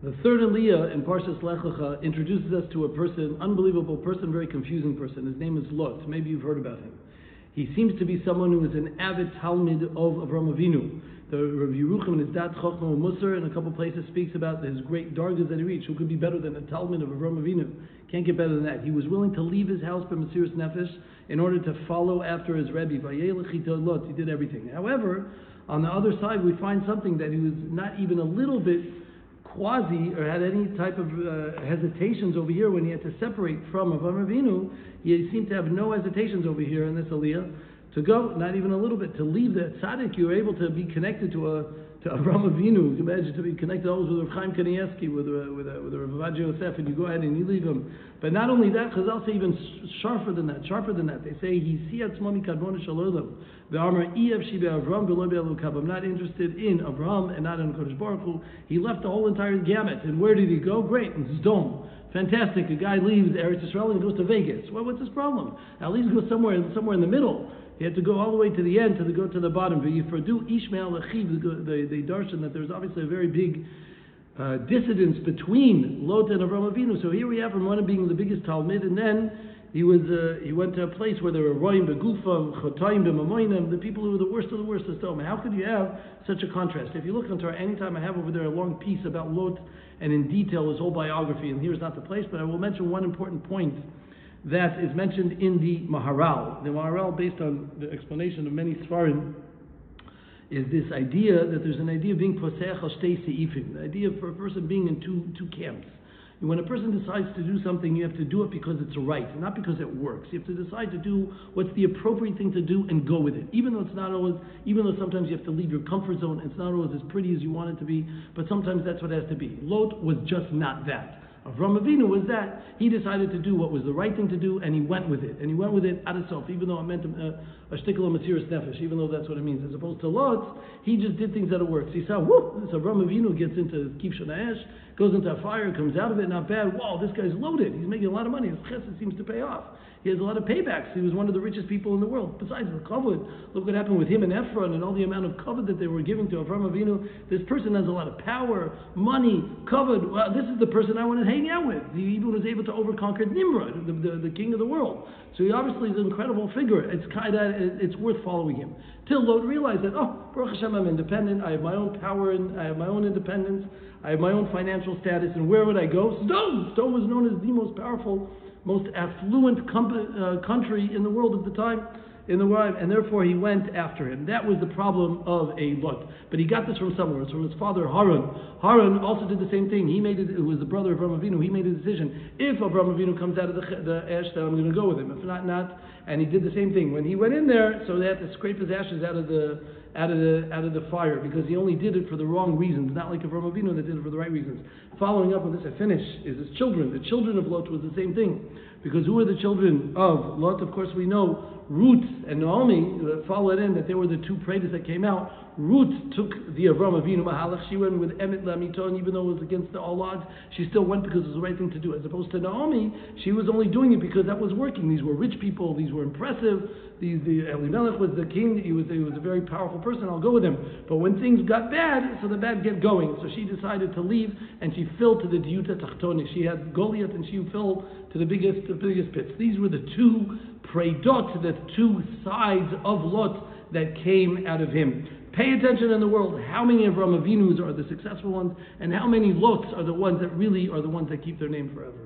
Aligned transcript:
The 0.00 0.14
third 0.22 0.38
Aliyah 0.42 0.94
in 0.94 1.02
Parshas 1.02 1.42
Lech 1.42 1.58
Lecha 1.58 2.00
introduces 2.04 2.52
us 2.52 2.62
to 2.72 2.84
a 2.84 2.88
person, 2.88 3.36
unbelievable 3.40 3.96
person, 3.96 4.30
very 4.30 4.46
confusing 4.46 4.96
person. 4.96 5.26
His 5.26 5.36
name 5.36 5.58
is 5.58 5.64
Lot. 5.72 6.08
Maybe 6.08 6.30
you've 6.30 6.42
heard 6.42 6.58
about 6.58 6.78
him. 6.78 6.92
He 7.54 7.68
seems 7.74 7.98
to 7.98 8.04
be 8.04 8.22
someone 8.24 8.52
who 8.52 8.64
is 8.64 8.76
an 8.76 8.94
avid 9.00 9.32
talmid 9.42 9.82
of 9.82 10.28
Avram 10.28 10.54
Avinu. 10.54 11.00
The 11.32 11.38
Rav 11.38 11.70
Yerucham 11.70 12.12
in 12.12 12.26
his 12.26 12.28
Dat 12.32 12.54
Chochma 12.54 12.96
Musar 12.96 13.36
in 13.38 13.50
a 13.50 13.52
couple 13.52 13.72
places 13.72 14.04
speaks 14.06 14.36
about 14.36 14.62
his 14.62 14.80
great 14.82 15.16
dargas 15.16 15.48
that 15.48 15.58
he 15.58 15.64
reached. 15.64 15.88
Who 15.88 15.96
could 15.96 16.08
be 16.08 16.14
better 16.14 16.38
than 16.38 16.54
a 16.54 16.60
talmid 16.60 17.02
of 17.02 17.08
Avram 17.08 17.42
Avinu? 17.42 17.68
Can't 18.08 18.24
get 18.24 18.36
better 18.36 18.54
than 18.54 18.64
that. 18.66 18.84
He 18.84 18.92
was 18.92 19.04
willing 19.08 19.34
to 19.34 19.42
leave 19.42 19.66
his 19.66 19.82
house 19.82 20.06
by 20.08 20.14
Mesiris 20.14 20.54
Nefesh 20.54 20.96
in 21.28 21.40
order 21.40 21.58
to 21.58 21.86
follow 21.88 22.22
after 22.22 22.54
his 22.54 22.70
Rebbe. 22.70 23.04
Lot. 23.04 24.06
He 24.06 24.12
did 24.12 24.28
everything. 24.28 24.68
However, 24.72 25.32
on 25.68 25.82
the 25.82 25.88
other 25.88 26.12
side, 26.20 26.44
we 26.44 26.56
find 26.58 26.84
something 26.86 27.18
that 27.18 27.32
he 27.32 27.40
was 27.40 27.54
not 27.68 27.98
even 27.98 28.20
a 28.20 28.24
little 28.24 28.60
bit 28.60 28.80
quasi 29.54 30.14
or 30.14 30.28
had 30.30 30.42
any 30.42 30.66
type 30.76 30.98
of 30.98 31.06
uh, 31.06 31.60
hesitations 31.64 32.36
over 32.36 32.50
here 32.50 32.70
when 32.70 32.84
he 32.84 32.90
had 32.90 33.02
to 33.02 33.12
separate 33.18 33.58
from 33.70 33.92
Avram 33.92 34.26
Avinu, 34.26 34.70
he 35.02 35.28
seemed 35.30 35.48
to 35.48 35.54
have 35.54 35.66
no 35.66 35.92
hesitations 35.92 36.46
over 36.46 36.60
here 36.60 36.84
in 36.84 36.94
this 36.94 37.06
aliyah 37.06 37.50
to 37.98 38.02
go, 38.02 38.28
not 38.36 38.54
even 38.54 38.70
a 38.72 38.76
little 38.76 38.96
bit, 38.96 39.16
to 39.16 39.24
leave 39.24 39.54
the 39.54 39.74
tzaddik. 39.82 40.16
You 40.16 40.26
were 40.26 40.34
able 40.34 40.54
to 40.54 40.70
be 40.70 40.84
connected 40.84 41.32
to 41.32 41.56
a 41.56 41.62
to 42.04 42.10
Avram 42.10 42.48
Avinu. 42.48 42.96
You 42.96 42.98
imagine 43.00 43.34
to 43.34 43.42
be 43.42 43.54
connected 43.54 43.88
always 43.88 44.08
with 44.08 44.28
Rav 44.28 44.30
Chaim 44.30 44.52
Kanievsky, 44.52 45.12
with 45.12 45.26
uh, 45.26 45.52
with 45.52 45.66
uh, 45.66 45.82
with 45.82 45.94
Rav 45.94 46.10
Ovadia 46.10 46.46
Yosef, 46.46 46.78
and 46.78 46.86
you 46.88 46.94
go 46.94 47.06
ahead 47.06 47.22
and 47.22 47.36
you 47.36 47.44
leave 47.44 47.64
him. 47.64 47.92
But 48.20 48.32
not 48.32 48.50
only 48.50 48.70
that, 48.70 48.92
Chazal 48.92 49.26
say 49.26 49.32
even 49.32 49.90
sharper 50.00 50.32
than 50.32 50.46
that, 50.46 50.64
sharper 50.66 50.92
than 50.92 51.06
that. 51.06 51.24
They 51.24 51.34
say 51.40 51.58
he 51.58 51.82
siyat 51.90 52.20
mami 52.20 52.46
kadmon 52.46 52.84
shalom. 52.84 53.44
The 53.72 53.78
armor 53.78 54.04
ev 54.04 54.40
shibe 54.46 54.62
Avram 54.62 55.06
below 55.06 55.24
I'm 55.24 55.86
not 55.86 56.04
interested 56.04 56.56
in 56.56 56.78
Avram 56.78 57.34
and 57.34 57.42
not 57.42 57.58
in 57.58 57.74
Kadosh 57.74 57.98
Baruch 57.98 58.20
Hu. 58.20 58.40
He 58.68 58.78
left 58.78 59.02
the 59.02 59.08
whole 59.08 59.26
entire 59.26 59.58
gamut. 59.58 60.04
And 60.04 60.20
where 60.20 60.36
did 60.36 60.48
he 60.48 60.58
go? 60.58 60.82
Great, 60.82 61.12
in 61.12 61.40
Zdom. 61.42 61.88
Fantastic. 62.12 62.70
A 62.70 62.74
guy 62.74 62.96
leaves 62.96 63.30
Eretz 63.36 63.66
Israel 63.68 63.90
and 63.90 64.00
goes 64.00 64.16
to 64.16 64.24
Vegas. 64.24 64.64
Well, 64.72 64.84
what's 64.84 65.00
his 65.00 65.10
problem? 65.10 65.56
At 65.80 65.92
least 65.92 66.14
go 66.14 66.26
somewhere 66.28 66.58
somewhere 66.74 66.94
in 66.94 67.00
the 67.00 67.06
middle. 67.06 67.50
He 67.78 67.84
had 67.84 67.94
to 67.94 68.02
go 68.02 68.18
all 68.18 68.32
the 68.32 68.36
way 68.36 68.50
to 68.50 68.62
the 68.62 68.80
end 68.80 68.98
to 68.98 69.04
the, 69.04 69.12
go 69.12 69.28
to 69.28 69.40
the 69.40 69.50
bottom. 69.50 69.80
do 69.80 70.40
Ishmael 70.48 70.92
Achiv, 70.92 71.40
the, 71.40 71.86
the 71.88 72.02
darshan 72.02 72.40
that 72.42 72.52
there's 72.52 72.70
obviously 72.70 73.04
a 73.04 73.06
very 73.06 73.28
big 73.28 73.64
uh, 74.38 74.56
dissidence 74.66 75.18
between 75.24 76.06
Lot 76.06 76.30
and 76.30 76.40
Avram 76.40 76.72
Avinu. 76.72 77.00
So 77.02 77.10
here 77.10 77.28
we 77.28 77.38
have 77.38 77.52
him 77.52 77.66
one 77.66 77.84
being 77.86 78.08
the 78.08 78.14
biggest 78.14 78.42
talmid, 78.42 78.82
and 78.82 78.96
then 78.98 79.30
he 79.72 79.82
was 79.82 80.00
uh, 80.08 80.42
he 80.44 80.52
went 80.52 80.74
to 80.76 80.82
a 80.82 80.88
place 80.88 81.20
where 81.20 81.32
there 81.32 81.42
were 81.42 81.54
roim 81.54 81.86
begufam, 81.86 82.54
chotayim 82.62 83.04
b'mamoinim, 83.04 83.70
the 83.70 83.76
people 83.76 84.02
who 84.02 84.12
were 84.12 84.18
the 84.18 84.30
worst 84.30 84.48
of 84.50 84.58
the 84.58 84.64
worst 84.64 84.86
of 84.86 84.96
Sodom. 85.00 85.20
How 85.20 85.36
could 85.36 85.52
you 85.52 85.64
have 85.64 86.00
such 86.26 86.42
a 86.42 86.52
contrast? 86.52 86.92
If 86.94 87.04
you 87.04 87.12
look 87.12 87.30
into 87.30 87.48
anytime 87.48 87.96
I 87.96 88.00
have 88.00 88.16
over 88.16 88.32
there 88.32 88.44
a 88.44 88.50
long 88.50 88.76
piece 88.76 89.04
about 89.04 89.30
Lot 89.30 89.60
and 90.00 90.12
in 90.12 90.28
detail 90.28 90.70
his 90.70 90.78
whole 90.78 90.90
biography, 90.90 91.50
and 91.50 91.60
here's 91.60 91.80
not 91.80 91.94
the 91.94 92.00
place, 92.00 92.24
but 92.30 92.40
I 92.40 92.44
will 92.44 92.58
mention 92.58 92.90
one 92.90 93.04
important 93.04 93.46
point 93.46 93.74
that 94.46 94.78
is 94.78 94.94
mentioned 94.94 95.42
in 95.42 95.60
the 95.60 95.80
Maharal. 95.90 96.62
The 96.62 96.70
Maharal, 96.70 97.16
based 97.16 97.40
on 97.42 97.70
the 97.78 97.90
explanation 97.90 98.46
of 98.46 98.52
many 98.52 98.74
Svarim, 98.74 99.34
is 100.50 100.64
this 100.70 100.90
idea 100.92 101.44
that 101.44 101.62
there's 101.62 101.78
an 101.78 101.90
idea 101.90 102.12
of 102.12 102.18
being 102.18 102.38
posech 102.38 102.82
al 102.82 102.90
seifim, 103.02 103.74
the 103.74 103.82
idea 103.82 104.08
for 104.18 104.30
a 104.30 104.32
person 104.32 104.66
being 104.66 104.88
in 104.88 105.00
two, 105.00 105.28
two 105.36 105.46
camps. 105.54 105.86
When 106.40 106.60
a 106.60 106.62
person 106.62 106.96
decides 106.96 107.26
to 107.34 107.42
do 107.42 107.60
something, 107.64 107.96
you 107.96 108.04
have 108.04 108.16
to 108.16 108.24
do 108.24 108.44
it 108.44 108.52
because 108.52 108.76
it's 108.80 108.96
right, 108.96 109.26
not 109.40 109.56
because 109.56 109.80
it 109.80 109.96
works. 109.96 110.28
You 110.30 110.38
have 110.38 110.46
to 110.46 110.54
decide 110.54 110.92
to 110.92 110.98
do 110.98 111.34
what's 111.54 111.74
the 111.74 111.82
appropriate 111.82 112.38
thing 112.38 112.52
to 112.52 112.60
do 112.60 112.86
and 112.88 113.06
go 113.06 113.18
with 113.18 113.34
it. 113.34 113.46
Even 113.50 113.72
though 113.72 113.80
it's 113.80 113.94
not 113.96 114.12
always, 114.12 114.36
even 114.64 114.84
though 114.84 114.94
sometimes 115.00 115.28
you 115.28 115.36
have 115.36 115.44
to 115.46 115.50
leave 115.50 115.72
your 115.72 115.82
comfort 115.82 116.20
zone, 116.20 116.40
it's 116.44 116.56
not 116.56 116.72
always 116.72 116.90
as 116.94 117.02
pretty 117.10 117.34
as 117.34 117.42
you 117.42 117.50
want 117.50 117.70
it 117.70 117.80
to 117.80 117.84
be, 117.84 118.06
but 118.36 118.46
sometimes 118.48 118.84
that's 118.86 119.02
what 119.02 119.10
it 119.10 119.20
has 119.20 119.28
to 119.30 119.34
be. 119.34 119.58
Lot 119.62 120.00
was 120.02 120.16
just 120.28 120.52
not 120.52 120.86
that. 120.86 121.18
Avram 121.46 121.80
Avinu 121.80 122.06
was 122.06 122.22
that 122.28 122.62
he 122.78 122.88
decided 122.88 123.30
to 123.30 123.38
do 123.38 123.54
what 123.54 123.72
was 123.72 123.82
the 123.84 123.92
right 123.92 124.14
thing 124.14 124.28
to 124.28 124.36
do, 124.36 124.60
and 124.60 124.74
he 124.74 124.80
went 124.80 125.08
with 125.08 125.24
it, 125.24 125.38
and 125.40 125.48
he 125.48 125.54
went 125.54 125.72
with 125.72 125.84
it 125.84 126.02
out 126.06 126.16
of 126.16 126.24
self, 126.28 126.44
even 126.50 126.68
though 126.68 126.78
it 126.78 126.84
meant 126.84 127.04
a, 127.04 127.40
a 127.74 127.78
shtickle 127.78 128.06
of 128.06 128.20
Mesiris 128.20 128.46
Nefesh, 128.48 128.80
even 128.80 128.98
though 128.98 129.08
that's 129.08 129.28
what 129.28 129.38
it 129.38 129.44
means. 129.44 129.64
As 129.66 129.74
opposed 129.74 130.00
to 130.00 130.08
Lot, 130.08 130.58
he 130.84 130.96
just 130.96 131.16
did 131.16 131.32
things 131.32 131.50
that 131.50 131.60
it 131.60 131.68
works. 131.68 131.90
He 131.92 132.04
saw, 132.06 132.20
whoop, 132.20 132.62
this 132.64 132.74
Avram 132.74 133.02
Avinu 133.02 133.36
gets 133.36 133.56
into 133.56 133.96
Kivshan 133.98 134.30
Ash, 134.30 134.62
goes 134.98 135.14
into 135.14 135.30
a 135.30 135.40
fire, 135.40 135.72
comes 135.72 135.96
out 135.96 136.10
of 136.10 136.18
it, 136.18 136.28
not 136.28 136.48
bad. 136.48 136.74
Wow, 136.74 136.98
this 137.00 137.14
guy's 137.16 137.32
loaded. 137.34 137.72
He's 137.72 137.86
making 137.86 138.06
a 138.06 138.10
lot 138.10 138.26
of 138.26 138.32
money. 138.32 138.48
His 138.48 138.58
chesed 138.66 138.98
seems 138.98 139.16
to 139.16 139.24
pay 139.24 139.40
off. 139.40 139.64
He 140.04 140.10
has 140.10 140.20
a 140.20 140.22
lot 140.22 140.36
of 140.36 140.44
paybacks. 140.44 140.94
He 140.94 141.00
was 141.00 141.12
one 141.12 141.26
of 141.26 141.34
the 141.34 141.40
richest 141.40 141.68
people 141.68 141.94
in 141.94 142.00
the 142.00 142.06
world. 142.06 142.38
Besides 142.38 142.68
the 142.70 142.78
kavod, 142.86 143.26
look 143.52 143.66
what 143.66 143.74
happened 143.74 143.98
with 143.98 144.08
him 144.08 144.22
and 144.22 144.32
Ephron 144.32 144.74
and 144.74 144.84
all 144.84 144.94
the 144.94 145.02
amount 145.02 145.26
of 145.26 145.32
kavod 145.32 145.66
that 145.66 145.78
they 145.78 145.88
were 145.88 146.02
giving 146.02 146.28
to 146.30 146.36
Avram 146.36 146.70
Avinu. 146.70 147.08
This 147.28 147.40
person 147.48 147.74
has 147.74 147.86
a 147.86 147.90
lot 147.90 148.06
of 148.06 148.16
power, 148.18 148.78
money, 148.94 149.42
kavod. 149.66 150.10
Well, 150.10 150.32
this 150.32 150.44
is 150.44 150.58
the 150.60 150.68
person 150.68 150.98
I 150.98 151.04
want 151.04 151.20
to 151.20 151.26
hang 151.26 151.50
out 151.50 151.66
with. 151.66 151.82
He 151.94 152.02
even 152.14 152.32
was 152.32 152.46
able 152.46 152.64
to 152.64 152.72
overconquer 152.72 153.26
Nimrod, 153.26 153.86
the, 153.86 153.92
the, 153.92 154.16
the, 154.28 154.30
king 154.30 154.52
of 154.52 154.60
the 154.60 154.66
world. 154.66 155.08
So 155.36 155.44
he 155.44 155.50
obviously 155.50 155.90
is 155.90 155.96
an 155.96 156.06
incredible 156.06 156.50
figure. 156.54 156.88
It's 156.90 157.04
kind 157.12 157.34
of 157.34 157.54
it's 157.82 157.96
worth 157.96 158.22
following 158.24 158.56
him. 158.56 158.74
Till 159.08 159.26
Lot 159.26 159.44
realized 159.44 159.82
that 159.82 159.94
oh, 159.94 160.30
Baruch 160.34 160.54
Hashem, 160.54 160.74
I'm 160.74 160.86
independent. 160.86 161.42
I 161.42 161.52
have 161.52 161.62
my 161.62 161.74
own 161.74 161.98
power 161.98 162.32
and 162.32 162.60
I 162.60 162.64
have 162.66 162.76
my 162.76 162.86
own 162.86 163.04
independence. 163.04 163.64
I 164.04 164.10
have 164.10 164.20
my 164.20 164.32
own 164.32 164.48
financial 164.52 164.98
status. 165.00 165.30
And 165.34 165.48
where 165.48 165.64
would 165.64 165.76
I 165.76 165.86
go? 165.86 166.18
Sodom. 166.28 166.72
Sodom 166.76 166.92
was 166.92 167.08
known 167.08 167.26
as 167.26 167.40
the 167.40 167.48
most 167.48 167.76
powerful 167.76 168.30
most 168.68 168.88
affluent 168.94 169.70
com- 169.70 170.14
uh, 170.20 170.46
country 170.46 170.90
in 170.94 171.02
the 171.02 171.08
world 171.08 171.34
at 171.34 171.50
the 171.50 171.56
time, 171.56 171.86
in 172.28 172.38
the 172.38 172.46
world, 172.46 172.76
and 172.78 172.90
therefore 172.90 173.24
he 173.24 173.34
went 173.34 173.74
after 173.74 174.10
him. 174.10 174.26
That 174.26 174.44
was 174.44 174.58
the 174.60 174.72
problem 174.74 175.22
of 175.26 175.58
a 175.58 175.80
Lot. 175.80 176.06
But 176.30 176.38
he 176.38 176.44
got 176.44 176.66
this 176.66 176.76
from 176.76 176.94
somewhere. 176.96 177.22
It's 177.22 177.30
from 177.30 177.48
his 177.48 177.58
father 177.58 177.88
Haran. 177.88 178.28
Haran 178.60 178.98
also 178.98 179.26
did 179.26 179.40
the 179.40 179.50
same 179.50 179.70
thing. 179.70 179.88
He 179.88 179.98
made 179.98 180.18
it. 180.18 180.30
It 180.30 180.44
was 180.44 180.58
the 180.58 180.68
brother 180.68 180.92
of 180.92 180.98
Avram 180.98 181.18
Avinu. 181.18 181.42
He 181.42 181.48
made 181.48 181.66
a 181.66 181.72
decision. 181.72 182.30
If 182.38 182.60
Avram 182.60 182.92
Avinu 182.92 183.18
comes 183.18 183.38
out 183.38 183.48
of 183.48 183.56
the, 183.56 183.62
the 183.82 184.04
ash, 184.12 184.26
then 184.34 184.44
I'm 184.44 184.52
going 184.52 184.68
to 184.68 184.74
go 184.74 184.88
with 184.88 184.98
him. 184.98 185.10
If 185.10 185.24
not, 185.24 185.46
not. 185.46 185.80
And 186.06 186.20
he 186.20 186.26
did 186.26 186.44
the 186.44 186.52
same 186.54 186.74
thing. 186.74 186.92
When 186.92 187.04
he 187.04 187.16
went 187.16 187.32
in 187.32 187.46
there, 187.46 187.82
so 187.86 187.98
they 187.98 188.06
had 188.06 188.20
to 188.20 188.32
scrape 188.34 188.60
his 188.60 188.70
ashes 188.70 189.02
out 189.02 189.16
of 189.16 189.26
the 189.26 189.64
out 189.98 190.10
of 190.10 190.18
the 190.18 190.48
out 190.52 190.64
of 190.64 190.72
the 190.72 190.86
fire 190.90 191.18
because 191.18 191.46
he 191.48 191.56
only 191.56 191.74
did 191.74 191.96
it 191.96 192.08
for 192.08 192.16
the 192.16 192.24
wrong 192.24 192.56
reasons, 192.56 192.94
not 192.94 193.10
like 193.10 193.20
Avram 193.22 193.50
Avinu 193.50 193.74
that 193.74 193.86
did 193.86 193.96
it 193.96 194.02
for 194.02 194.10
the 194.10 194.16
right 194.16 194.30
reasons. 194.30 194.64
Following 194.98 195.34
up 195.34 195.44
on 195.44 195.54
this, 195.54 195.62
I 195.66 195.76
finish 195.76 196.00
is 196.24 196.38
his 196.38 196.56
children. 196.56 196.92
The 196.92 197.04
children 197.08 197.36
of 197.36 197.46
Lot 197.46 197.70
was 197.70 197.82
the 197.82 197.92
same 197.96 198.14
thing, 198.14 198.48
because 198.82 199.04
who 199.04 199.14
were 199.14 199.24
the 199.24 199.38
children 199.40 199.92
of 199.96 200.38
Lot? 200.38 200.62
Of 200.62 200.70
course, 200.72 200.88
we 200.96 201.06
know 201.06 201.64
Ruth 201.68 202.04
and 202.28 202.40
Naomi 202.40 202.98
uh, 203.02 203.26
followed 203.26 203.58
in 203.58 203.74
that 203.74 203.86
they 203.86 203.94
were 203.94 204.06
the 204.06 204.22
two 204.26 204.38
predators 204.44 204.72
that 204.72 204.86
came 204.86 205.04
out. 205.04 205.30
Ruth 205.58 206.14
took 206.14 206.30
the 206.54 206.66
Avram 206.66 206.94
Avinu 207.02 207.24
Mahalach. 207.24 207.68
She 207.68 207.76
went 207.76 207.98
with 207.98 208.10
Emet 208.18 208.44
Lamiton, 208.44 208.96
even 208.98 209.12
though 209.12 209.28
it 209.30 209.34
was 209.34 209.42
against 209.42 209.72
the 209.72 209.80
all 209.80 210.00
odds. 210.02 210.22
She 210.56 210.68
still 210.70 210.84
went 210.84 211.02
because 211.02 211.22
it 211.22 211.26
was 211.26 211.34
the 211.34 211.40
right 211.40 211.58
thing 211.58 211.70
to 211.70 211.80
do. 211.80 211.94
As 211.96 212.04
opposed 212.04 212.30
to 212.30 212.38
Naomi, 212.38 212.94
she 213.24 213.32
was 213.32 213.48
only 213.52 213.66
doing 213.66 213.92
it 213.92 214.00
because 214.00 214.24
that 214.26 214.38
was 214.38 214.52
working. 214.52 214.88
These 214.88 215.02
were 215.02 215.14
rich 215.14 215.34
people. 215.40 215.76
These 215.76 215.92
were 215.92 216.04
impressive. 216.04 216.70
These, 217.00 217.20
the 217.26 217.50
Elimelech 217.50 217.98
was 217.98 218.10
the 218.16 218.24
king. 218.24 218.60
He 218.64 218.72
was, 218.72 218.86
he 218.88 218.98
was 218.98 219.14
a 219.16 219.20
very 219.20 219.40
powerful 219.42 219.78
person. 219.78 219.87
I'll 220.02 220.20
go 220.20 220.32
with 220.32 220.44
him. 220.44 220.84
But 220.88 220.96
when 220.96 221.20
things 221.20 221.46
got 221.48 221.70
bad, 221.70 222.18
so 222.20 222.28
the 222.28 222.36
bad 222.36 222.62
get 222.62 222.82
going. 222.82 223.16
So 223.22 223.28
she 223.34 223.44
decided 223.44 223.94
to 223.94 224.00
leave, 224.00 224.34
and 224.60 224.74
she 224.74 224.88
fell 224.98 225.20
to 225.20 225.28
the 225.28 225.38
Diuta 225.38 225.80
Tachtonik. 225.80 226.32
She 226.34 226.42
had 226.42 226.74
Goliath, 226.74 227.10
and 227.10 227.24
she 227.26 227.46
fell 227.50 227.84
to 228.12 228.18
the 228.18 228.24
biggest, 228.24 228.68
the 228.68 228.74
biggest 228.74 229.12
pits. 229.12 229.30
These 229.38 229.58
were 229.58 229.68
the 229.68 229.86
two 229.96 230.38
predot, 230.72 231.42
the 231.42 231.56
two 231.76 232.02
sides 232.24 232.72
of 232.84 233.00
Lot 233.00 233.72
that 233.72 233.94
came 234.04 234.46
out 234.46 234.60
of 234.60 234.70
him. 234.70 235.06
Pay 235.32 235.52
attention 235.52 235.90
in 235.90 236.00
the 236.00 236.08
world. 236.08 236.40
How 236.48 236.64
many 236.64 236.86
of 236.86 236.94
Avram 236.94 237.20
Avinus 237.20 237.60
are 237.60 237.72
the 237.72 237.88
successful 237.88 238.32
ones, 238.32 238.52
and 238.80 238.92
how 238.92 239.06
many 239.06 239.32
Lots 239.32 239.68
are 239.76 239.84
the 239.84 239.92
ones 239.92 240.20
that 240.20 240.28
really 240.34 240.68
are 240.68 240.82
the 240.82 240.88
ones 240.88 241.08
that 241.10 241.24
keep 241.24 241.38
their 241.38 241.48
name 241.48 241.72
forever? 241.74 241.98